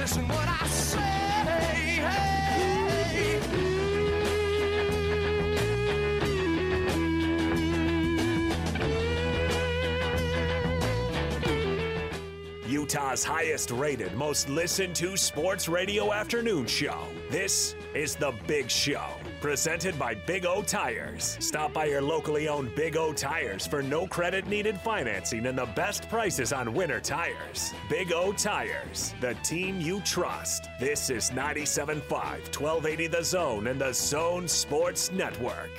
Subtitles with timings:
[0.00, 1.20] listen what I say.
[12.66, 17.04] Utah's highest rated, most listened to sports radio afternoon show.
[17.28, 19.04] This is The Big Show,
[19.40, 21.36] presented by Big O Tires.
[21.40, 25.66] Stop by your locally owned Big O Tires for no credit needed financing and the
[25.74, 27.72] best prices on winter tires.
[27.88, 30.68] Big O Tires, the team you trust.
[30.78, 35.70] This is 97.5, 1280 The Zone and the Zone Sports Network.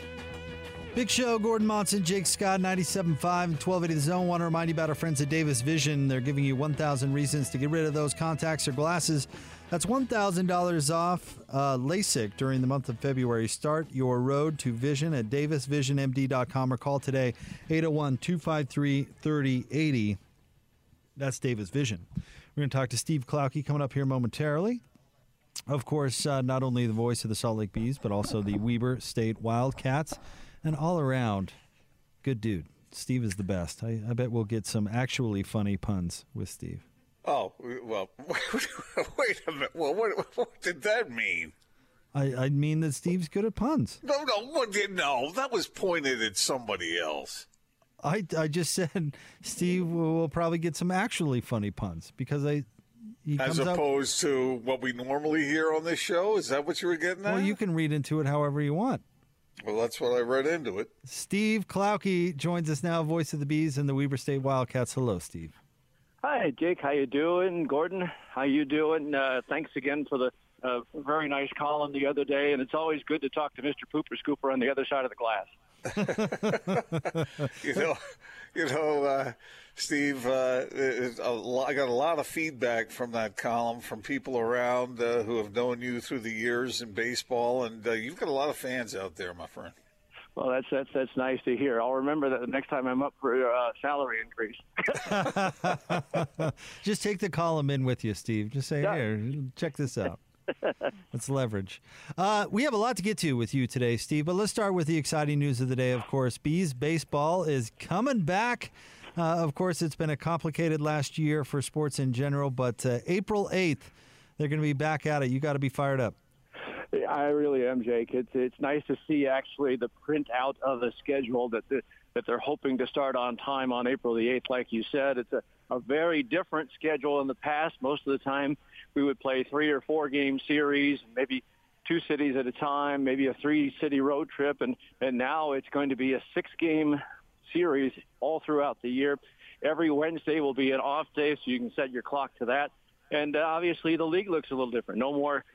[0.94, 4.28] Big Show, Gordon Monson, Jake Scott, 97.5 and 1280 The Zone.
[4.28, 6.10] Want to remind you about our friends at Davis Vision.
[6.10, 9.30] They're giving you 1,000 reasons to get rid of those contacts or glasses.
[9.72, 13.48] That's $1,000 off uh, LASIK during the month of February.
[13.48, 17.34] Start your road to vision at davisvisionmd.com or call today
[17.70, 20.18] 801 253 3080.
[21.16, 22.06] That's Davis Vision.
[22.18, 24.82] We're going to talk to Steve Klauke coming up here momentarily.
[25.70, 28.58] Of course, uh, not only the voice of the Salt Lake Bees, but also the
[28.58, 30.20] Weber State Wildcats.
[30.66, 31.54] And all around,
[32.24, 32.66] good dude.
[32.92, 33.86] Steve is the best.
[33.86, 36.91] I, I bet we'll get some actually funny puns with Steve.
[37.26, 38.10] Oh, well,
[39.18, 39.72] wait a minute.
[39.74, 41.54] Well, what, what did that mean?
[42.14, 44.00] I, I mean that Steve's good at puns.
[44.04, 47.46] No, no, what did, no, that was pointed at somebody else.
[48.04, 52.66] I, I just said Steve will probably get some actually funny puns because I.
[53.24, 56.38] He As opposed to what we normally hear on this show?
[56.38, 57.34] Is that what you were getting at?
[57.34, 59.04] well, you can read into it however you want.
[59.64, 60.90] Well, that's what I read into it.
[61.06, 64.94] Steve Klauke joins us now, voice of the Bees and the Weber State Wildcats.
[64.94, 65.61] Hello, Steve.
[66.24, 66.80] Hi, Jake.
[66.80, 67.64] How you doing?
[67.64, 69.16] Gordon, how you doing?
[69.16, 73.02] Uh, thanks again for the uh, very nice column the other day, and it's always
[73.08, 73.86] good to talk to Mr.
[73.92, 75.48] Pooper Scooper on the other side of the glass.
[77.64, 77.96] you know,
[78.54, 79.34] you know, uh,
[79.74, 80.28] Steve.
[80.28, 80.66] Uh,
[81.26, 85.38] lot, I got a lot of feedback from that column from people around uh, who
[85.38, 88.56] have known you through the years in baseball, and uh, you've got a lot of
[88.56, 89.74] fans out there, my friend.
[90.36, 91.82] Well, that's that's that's nice to hear.
[91.82, 94.56] I'll remember that the next time I'm up for a uh, salary increase.
[96.84, 98.50] Just take the column in with you, Steve.
[98.50, 98.96] Just say, Yeah.
[98.96, 100.20] here, check this out.
[101.14, 101.82] Let's leverage.
[102.18, 104.74] Uh, we have a lot to get to with you today, Steve, but let's start
[104.74, 106.38] with the exciting news of the day, of course.
[106.38, 108.72] Bees baseball is coming back.
[109.18, 113.00] Uh, of course, it's been a complicated last year for sports in general, but uh,
[113.08, 113.92] April 8th,
[114.38, 115.30] they're going to be back at it.
[115.30, 116.16] You got to be fired up.
[116.94, 118.14] I really am, Jake.
[118.14, 121.82] It's it's nice to see actually the printout of the schedule that the,
[122.14, 124.50] that they're hoping to start on time on April the eighth.
[124.50, 127.76] Like you said, it's a, a very different schedule in the past.
[127.82, 128.58] Most of the time,
[128.94, 131.44] we would play three or four game series, maybe
[131.88, 135.70] two cities at a time, maybe a three city road trip, and and now it's
[135.72, 137.02] going to be a six game
[137.54, 139.18] series all throughout the year.
[139.64, 142.72] Every Wednesday will be an off day, so you can set your clock to that.
[143.12, 145.00] And uh, obviously, the league looks a little different.
[145.00, 145.46] No more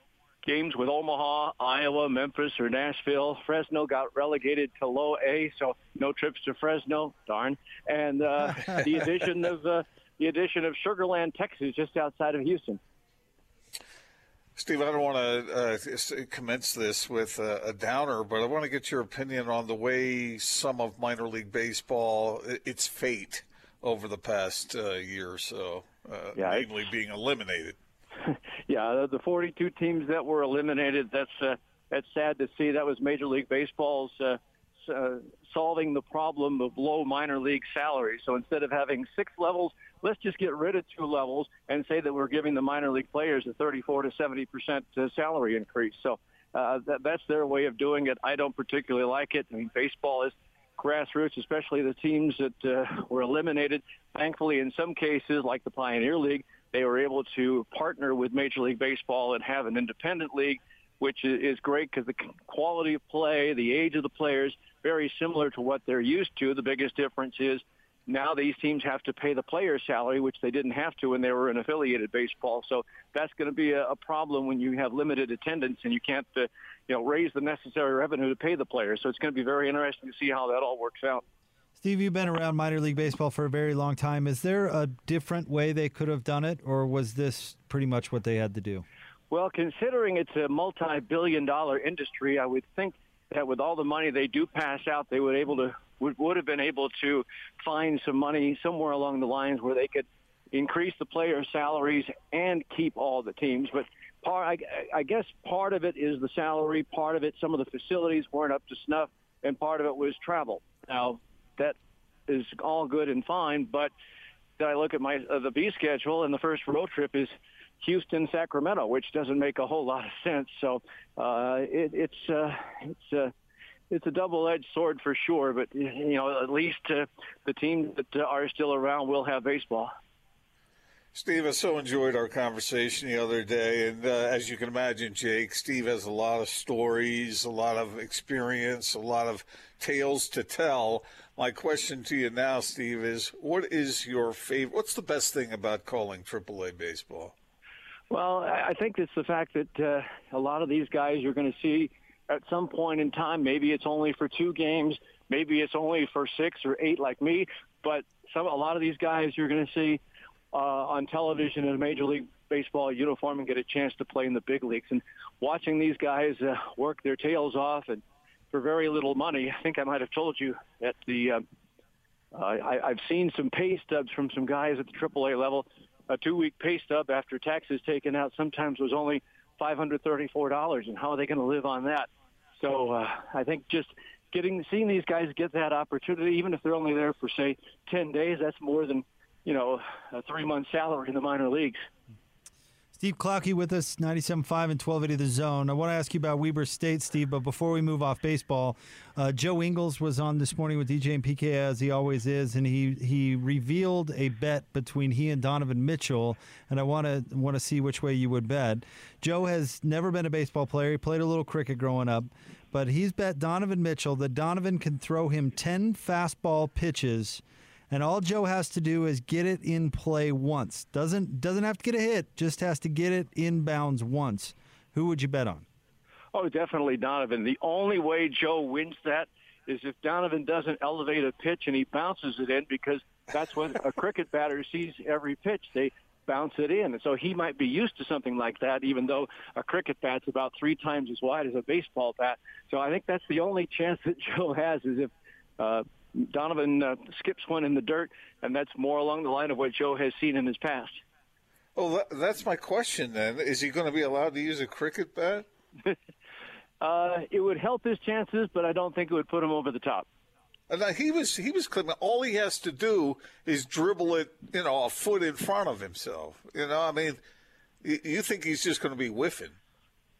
[0.47, 3.39] games with Omaha, Iowa, Memphis, or Nashville.
[3.47, 7.15] Fresno got relegated to low A, so no trips to Fresno.
[7.27, 7.59] Darn.
[7.87, 8.55] And uh,
[8.85, 9.83] the addition of uh,
[10.19, 12.79] the addition of Sugarland, Texas, just outside of Houston.
[14.59, 18.65] Steve, I don't want to uh, commence this with a, a downer, but I want
[18.65, 23.43] to get your opinion on the way some of minor league baseball, its fate
[23.83, 27.75] over the past uh, year or so, uh, Yeah, namely being eliminated.
[28.69, 31.11] yeah, the- the 42 teams that were eliminated.
[31.13, 31.57] That's uh,
[31.91, 32.73] that's sad to see.
[32.73, 34.37] That was Major League Baseball's uh,
[34.93, 35.19] uh,
[35.55, 38.21] solving the problem of low minor league salaries.
[38.25, 39.73] So instead of having six levels,
[40.03, 43.11] let's just get rid of two levels and say that we're giving the minor league
[43.13, 45.95] players a 34 to 70 percent uh, salary increase.
[46.03, 46.19] So
[46.55, 48.19] uh, that, that's their way of doing it.
[48.25, 49.47] I don't particularly like it.
[49.53, 50.33] I mean, baseball is
[50.79, 53.83] grassroots, especially the teams that uh, were eliminated.
[54.17, 58.61] Thankfully, in some cases, like the Pioneer League, they were able to partner with Major
[58.61, 60.61] League Baseball and have an independent league,
[60.99, 62.15] which is great because the
[62.47, 66.55] quality of play, the age of the players, very similar to what they're used to.
[66.55, 67.61] The biggest difference is
[68.07, 71.21] now these teams have to pay the player's salary, which they didn't have to when
[71.21, 72.63] they were in affiliated baseball.
[72.69, 76.01] So that's going to be a, a problem when you have limited attendance and you
[76.01, 76.43] can't, uh,
[76.89, 79.01] you know, raise the necessary revenue to pay the players.
[79.03, 81.25] So it's going to be very interesting to see how that all works out.
[81.77, 84.27] Steve, you've been around minor league baseball for a very long time.
[84.27, 88.11] Is there a different way they could have done it, or was this pretty much
[88.11, 88.85] what they had to do?
[89.29, 92.95] Well, considering it's a multi-billion dollar industry, I would think
[93.35, 96.37] that with all the money they do pass out, they would able to would, would
[96.37, 97.25] have been able to
[97.65, 100.07] find some money somewhere along the lines where they could
[100.53, 103.69] increase the players' salaries and keep all the teams.
[103.73, 103.85] But
[104.25, 107.59] part, I, I guess part of it is the salary, part of it some of
[107.59, 109.09] the facilities weren't up to snuff,
[109.43, 110.63] and part of it was travel.
[110.89, 111.21] Now
[111.59, 111.77] that
[112.29, 113.93] is all good and fine, but
[114.59, 117.29] then I look at my uh, the Bees schedule, and the first road trip is
[117.85, 120.49] Houston, Sacramento, which doesn't make a whole lot of sense.
[120.61, 120.83] So
[121.19, 122.51] uh, it, it's uh,
[122.83, 123.31] it's uh,
[123.91, 125.53] it's a double-edged sword for sure.
[125.53, 127.07] But you know, at least uh,
[127.45, 129.91] the teams that are still around will have baseball.
[131.17, 133.89] Steve, I so enjoyed our conversation the other day.
[133.89, 137.79] And uh, as you can imagine, Jake, Steve has a lot of stories, a lot
[137.79, 139.43] of experience, a lot of
[139.81, 141.05] tales to tell.
[141.39, 144.77] My question to you now, Steve, is what is your favorite?
[144.77, 147.35] What's the best thing about calling AAA baseball?
[148.11, 151.51] Well, I think it's the fact that uh, a lot of these guys you're going
[151.51, 151.89] to see
[152.29, 153.43] at some point in time.
[153.43, 154.95] Maybe it's only for two games,
[155.31, 157.47] maybe it's only for six or eight, like me.
[157.83, 158.05] But
[158.35, 160.01] some a lot of these guys you're going to see
[160.57, 164.25] uh, on television in a Major League Baseball uniform and get a chance to play
[164.25, 164.87] in the big leagues.
[164.91, 165.03] And
[165.41, 168.01] watching these guys uh, work their tails off and
[168.51, 171.33] for very little money, I think I might have told you at the.
[171.33, 171.41] Uh,
[172.35, 175.67] uh, I, I've seen some pay stubs from some guys at the AAA level
[176.09, 179.23] a two-week pay stub after taxes taken out sometimes was only
[179.61, 182.09] $534, and how are they going to live on that?
[182.61, 183.89] So uh, I think just
[184.33, 187.57] getting seeing these guys get that opportunity, even if they're only there for say
[187.91, 189.05] 10 days, that's more than
[189.47, 189.81] you know
[190.13, 191.79] a three-month salary in the minor leagues.
[192.91, 195.69] Steve Klauke with us, 97.5 and 1280 The Zone.
[195.69, 198.75] I want to ask you about Weber State, Steve, but before we move off baseball,
[199.19, 202.57] uh, Joe Ingles was on this morning with DJ and PK, as he always is,
[202.57, 206.39] and he, he revealed a bet between he and Donovan Mitchell,
[206.71, 208.79] and I want to want to see which way you would bet.
[209.21, 210.93] Joe has never been a baseball player.
[210.93, 212.25] He played a little cricket growing up,
[212.73, 217.43] but he's bet Donovan Mitchell that Donovan can throw him 10 fastball pitches–
[217.91, 220.87] and all Joe has to do is get it in play once.
[220.93, 224.55] Doesn't doesn't have to get a hit, just has to get it inbounds once.
[224.95, 225.67] Who would you bet on?
[226.35, 227.45] Oh, definitely Donovan.
[227.45, 229.29] The only way Joe wins that
[229.67, 233.01] is if Donovan doesn't elevate a pitch and he bounces it in because
[233.33, 235.63] that's what a cricket batter sees every pitch.
[235.75, 235.93] They
[236.27, 236.93] bounce it in.
[236.93, 240.29] And so he might be used to something like that, even though a cricket bat's
[240.29, 242.39] about three times as wide as a baseball bat.
[242.71, 245.11] So I think that's the only chance that Joe has is if
[245.59, 245.85] uh,
[246.33, 248.11] Donovan uh, skips one in the dirt,
[248.43, 250.93] and that's more along the line of what Joe has seen in his past.
[251.75, 253.39] Well, that's my question then.
[253.39, 255.45] Is he going to be allowed to use a cricket bat?
[256.81, 259.71] uh, it would help his chances, but I don't think it would put him over
[259.71, 260.07] the top.
[260.69, 264.65] And he was he was claiming all he has to do is dribble it, you
[264.65, 266.35] know, a foot in front of himself.
[266.55, 267.19] You know, I mean,
[267.85, 269.53] you think he's just going to be whiffing?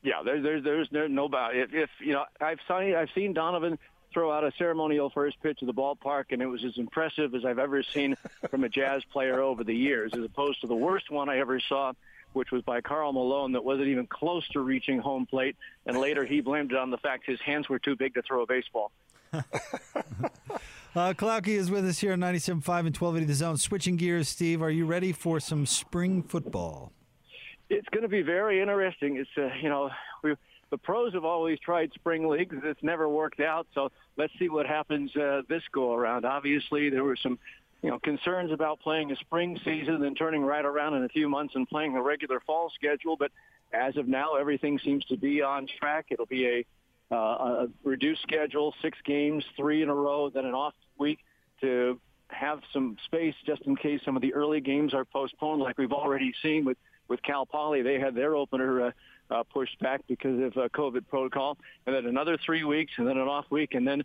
[0.03, 1.57] Yeah, there, there, there's no, no doubt.
[1.57, 3.77] If, if you know, I've seen I've seen Donovan
[4.13, 7.45] throw out a ceremonial first pitch of the ballpark, and it was as impressive as
[7.45, 8.17] I've ever seen
[8.51, 11.61] from a Jazz player over the years, as opposed to the worst one I ever
[11.61, 11.93] saw,
[12.33, 15.57] which was by Karl Malone, that wasn't even close to reaching home plate,
[15.87, 18.43] and later he blamed it on the fact his hands were too big to throw
[18.43, 18.93] a baseball.
[19.33, 19.43] uh,
[20.95, 23.57] Klauke is with us here on 97.5 and 1280 The Zone.
[23.57, 26.93] Switching gears, Steve, are you ready for some spring football?
[27.69, 29.17] It's going to be very interesting.
[29.17, 29.91] It's, uh, you know,
[30.71, 32.57] the pros have always tried spring leagues.
[32.65, 33.67] It's never worked out.
[33.75, 36.25] So let's see what happens uh, this go around.
[36.25, 37.39] Obviously, there were some
[37.83, 41.29] you know concerns about playing a spring season and turning right around in a few
[41.29, 43.17] months and playing the regular fall schedule.
[43.17, 43.31] But
[43.73, 46.07] as of now, everything seems to be on track.
[46.11, 46.47] It'll be
[47.11, 51.21] a, uh, a reduced schedule, six games, three in a row, then an off week
[51.61, 55.79] to have some space just in case some of the early games are postponed, like
[55.79, 56.77] we've already seen with
[57.09, 57.83] with Cal Poly.
[57.83, 58.87] They had their opener.
[58.87, 58.91] Uh,
[59.31, 63.17] uh, pushed back because of uh, COVID protocol, and then another three weeks, and then
[63.17, 64.03] an off week, and then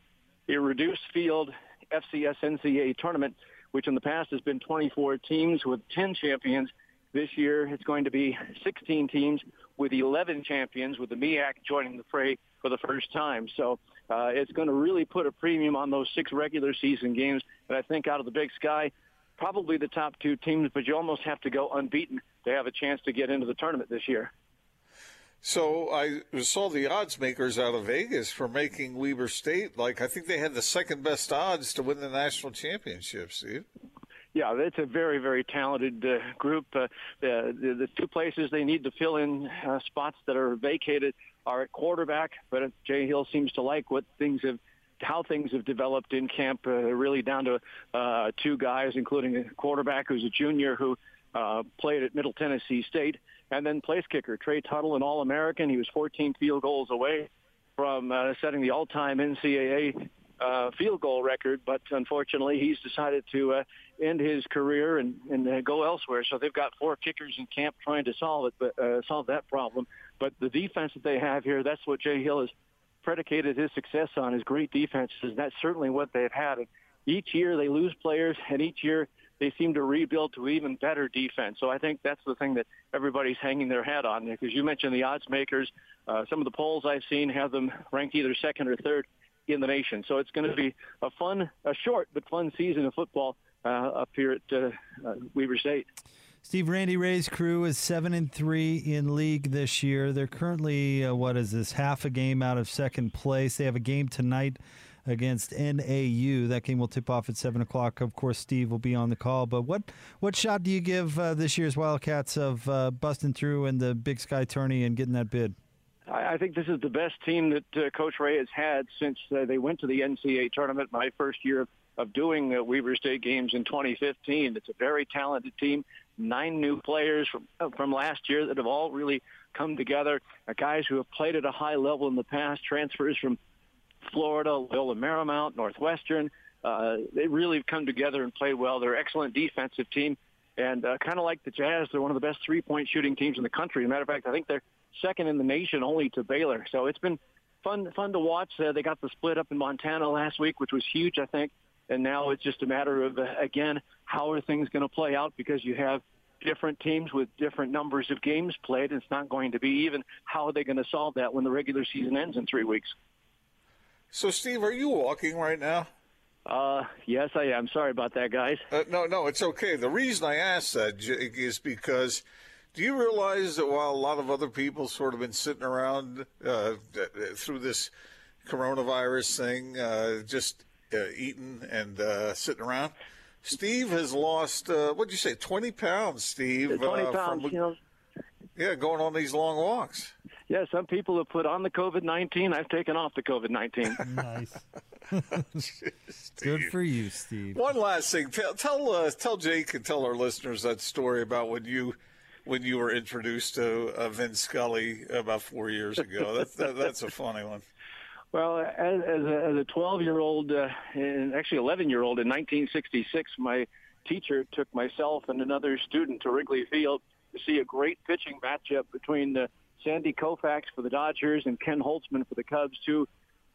[0.50, 1.52] a reduced field
[1.92, 3.36] FCS NCAA tournament,
[3.72, 6.70] which in the past has been 24 teams with 10 champions.
[7.14, 9.42] This year, it's going to be 16 teams
[9.78, 13.48] with 11 champions, with the MEAC joining the fray for the first time.
[13.58, 17.44] So uh, it's going to really put a premium on those six regular season games.
[17.68, 18.92] And I think out of the Big Sky,
[19.38, 22.72] probably the top two teams, but you almost have to go unbeaten to have a
[22.72, 24.32] chance to get into the tournament this year.
[25.42, 30.08] So I saw the odds makers out of Vegas for making Weber State like I
[30.08, 33.32] think they had the second best odds to win the national championship.
[33.32, 33.66] Steve.
[34.34, 36.66] Yeah, it's a very, very talented uh, group.
[36.74, 36.88] Uh,
[37.20, 41.14] the, the, two places they need to fill in uh, spots that are vacated
[41.46, 44.58] are at quarterback, but Jay Hill seems to like what things have
[45.02, 47.60] how things have developed in camp, uh, really down to
[47.94, 50.96] uh, two guys, including a quarterback who's a junior who
[51.34, 53.18] uh, played at Middle Tennessee State,
[53.52, 55.70] and then place kicker Trey Tuttle, an All-American.
[55.70, 57.30] He was 14 field goals away
[57.76, 63.54] from uh, setting the all-time NCAA uh, field goal record, but unfortunately, he's decided to
[63.54, 63.64] uh,
[64.02, 66.24] end his career and, and uh, go elsewhere.
[66.24, 69.48] So they've got four kickers in camp trying to solve it, but uh, solve that
[69.48, 69.86] problem.
[70.20, 72.50] But the defense that they have here, that's what Jay Hill has
[73.04, 75.34] predicated his success on is great defenses.
[75.36, 76.58] That's certainly what they've had.
[76.58, 76.68] And
[77.06, 79.08] each year they lose players, and each year
[79.42, 81.58] they seem to rebuild to even better defense.
[81.60, 84.28] So I think that's the thing that everybody's hanging their hat on.
[84.28, 85.70] Because you mentioned the odds makers,
[86.08, 89.08] uh, some of the polls I've seen have them ranked either second or third
[89.48, 90.06] in the nation.
[90.08, 93.68] So it's going to be a fun, a short but fun season of football uh,
[93.68, 94.70] up here at uh,
[95.04, 95.88] uh, Weber State.
[96.44, 100.14] Steve Randy Rahe's crew is seven and three in league this year.
[100.14, 103.58] They're currently uh, what is this half a game out of second place.
[103.58, 104.58] They have a game tonight
[105.06, 106.48] against NAU.
[106.48, 108.02] That game will tip off at seven o'clock.
[108.02, 109.46] Of course, Steve will be on the call.
[109.46, 109.84] But what
[110.20, 113.96] what shot do you give uh, this year's Wildcats of uh, busting through in the
[113.96, 115.56] Big Sky tourney and getting that bid?
[116.12, 119.46] I think this is the best team that uh, Coach Rahe has had since uh,
[119.46, 120.90] they went to the NCAA tournament.
[120.92, 121.68] My first year of,
[122.14, 124.58] doing uh, Weber State games in 2015.
[124.58, 125.86] It's a very talented team.
[126.18, 129.22] Nine new players from uh, from last year that have all really
[129.54, 130.20] come together.
[130.48, 132.64] Uh, guys who have played at a high level in the past.
[132.64, 133.38] Transfers from
[134.12, 136.30] Florida, Loyola Marymount, Northwestern.
[136.64, 138.80] Uh, they really have come together and played well.
[138.80, 140.18] They're an excellent defensive team.
[140.58, 143.38] And uh, kind of like the Jazz, they're one of the best three-point shooting teams
[143.38, 143.84] in the country.
[143.84, 144.62] As a matter of fact, I think they're
[145.02, 146.66] second in the nation only to Baylor.
[146.72, 147.18] So it's been
[147.64, 148.52] fun fun to watch.
[148.60, 151.52] Uh, they got the split up in Montana last week, which was huge, I think.
[151.90, 155.16] And now it's just a matter of, uh, again, how are things going to play
[155.16, 156.02] out because you have
[156.42, 158.92] different teams with different numbers of games played.
[158.92, 160.04] It's not going to be even.
[160.24, 162.90] How are they going to solve that when the regular season ends in three weeks?
[164.12, 165.88] So, Steve, are you walking right now?
[166.46, 167.70] Uh, yes, I am.
[167.70, 168.58] Sorry about that, guys.
[168.72, 169.78] Uh, no, no, it's okay.
[169.78, 172.24] The reason I asked that, Jake, is because
[172.74, 176.26] do you realize that while a lot of other people sort of been sitting around
[176.46, 176.74] uh,
[177.36, 177.90] through this
[178.48, 182.92] coronavirus thing, uh, just uh, eating and uh, sitting around,
[183.44, 186.78] Steve has lost, uh, what'd you say, 20 pounds, Steve?
[186.80, 187.76] 20 uh, pounds, from- you know.
[188.58, 190.12] Yeah, going on these long walks.
[190.52, 192.54] Yeah, some people have put on the COVID-19.
[192.54, 193.96] I've taken off the COVID-19.
[194.22, 194.54] Nice.
[196.42, 197.56] Good for you, Steve.
[197.56, 201.50] One last thing, tell tell, uh, tell Jake and tell our listeners that story about
[201.50, 201.96] when you
[202.44, 206.34] when you were introduced to uh, Vince Scully about four years ago.
[206.38, 207.62] That's that, that's a funny one.
[208.34, 213.68] Well, as, as a, as a 12-year-old, uh, and actually 11-year-old in 1966, my
[214.06, 217.02] teacher took myself and another student to Wrigley Field
[217.34, 219.48] to see a great pitching matchup between uh,
[219.84, 223.08] Sandy Koufax for the Dodgers and Ken Holtzman for the Cubs, two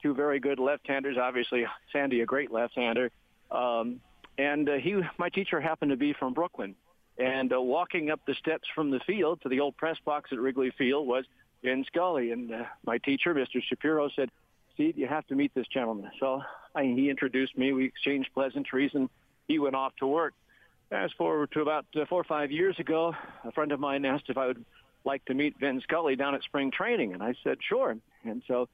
[0.02, 1.16] two very good left-handers.
[1.18, 3.10] Obviously, Sandy a great left-hander,
[3.50, 4.00] um,
[4.38, 6.74] and uh, he my teacher happened to be from Brooklyn,
[7.18, 10.38] and uh, walking up the steps from the field to the old press box at
[10.38, 11.24] Wrigley Field was
[11.62, 13.62] Vin Scully, and uh, my teacher, Mr.
[13.62, 14.30] Shapiro, said,
[14.74, 16.42] "Steve, you have to meet this gentleman." So
[16.74, 17.72] I, he introduced me.
[17.72, 19.08] We exchanged pleasantries, and
[19.48, 20.34] he went off to work.
[20.90, 23.14] Fast forward to about uh, four or five years ago,
[23.44, 24.64] a friend of mine asked if I would
[25.06, 27.96] like to meet Vin Scully down at spring training, and I said sure.
[28.24, 28.68] And so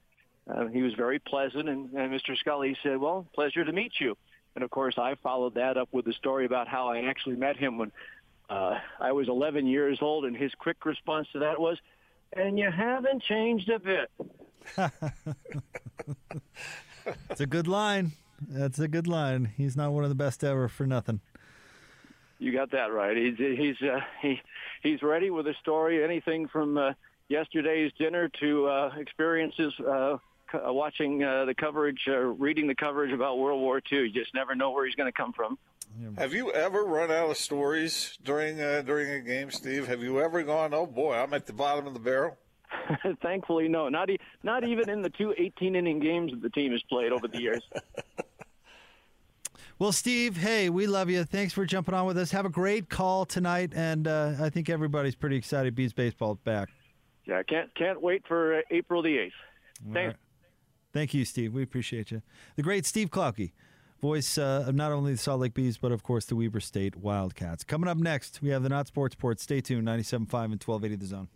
[0.50, 2.36] uh, he was very pleasant, and, and Mr.
[2.36, 4.16] Scully said, "Well, pleasure to meet you."
[4.54, 7.56] And of course, I followed that up with a story about how I actually met
[7.56, 7.92] him when
[8.50, 11.78] uh, I was 11 years old, and his quick response to that was,
[12.32, 14.10] "And you haven't changed a bit."
[17.30, 18.12] It's a good line.
[18.48, 19.52] That's a good line.
[19.56, 21.20] He's not one of the best ever for nothing.
[22.42, 23.16] You got that right.
[23.16, 24.40] He's he's uh, he
[24.82, 26.02] he's ready with a story.
[26.02, 26.92] Anything from uh,
[27.28, 30.16] yesterday's dinner to uh, experiences uh,
[30.50, 34.00] co- uh, watching uh, the coverage, uh, reading the coverage about World War II.
[34.00, 35.56] You just never know where he's going to come from.
[36.18, 39.86] Have you ever run out of stories during uh, during a game, Steve?
[39.86, 42.36] Have you ever gone, "Oh boy, I'm at the bottom of the barrel"?
[43.22, 43.88] Thankfully, no.
[43.88, 47.12] Not e- not even in the two 18 inning games that the team has played
[47.12, 47.62] over the years.
[49.82, 51.24] Well, Steve, hey, we love you.
[51.24, 52.30] Thanks for jumping on with us.
[52.30, 55.74] Have a great call tonight, and uh, I think everybody's pretty excited.
[55.74, 56.68] Bees baseball back.
[57.26, 59.32] yeah, can't can't wait for uh, April the 8th.
[59.92, 60.06] Thanks.
[60.06, 60.16] right.
[60.92, 61.52] Thank you, Steve.
[61.52, 62.22] We appreciate you.
[62.54, 63.50] The great Steve Klauke,
[64.00, 66.94] voice uh, of not only the Salt Lake Bees, but of course the Weber State
[66.94, 67.64] Wildcats.
[67.64, 69.40] Coming up next, we have the Not Sports Report.
[69.40, 71.28] Stay tuned, 97.5 and 1280 The Zone.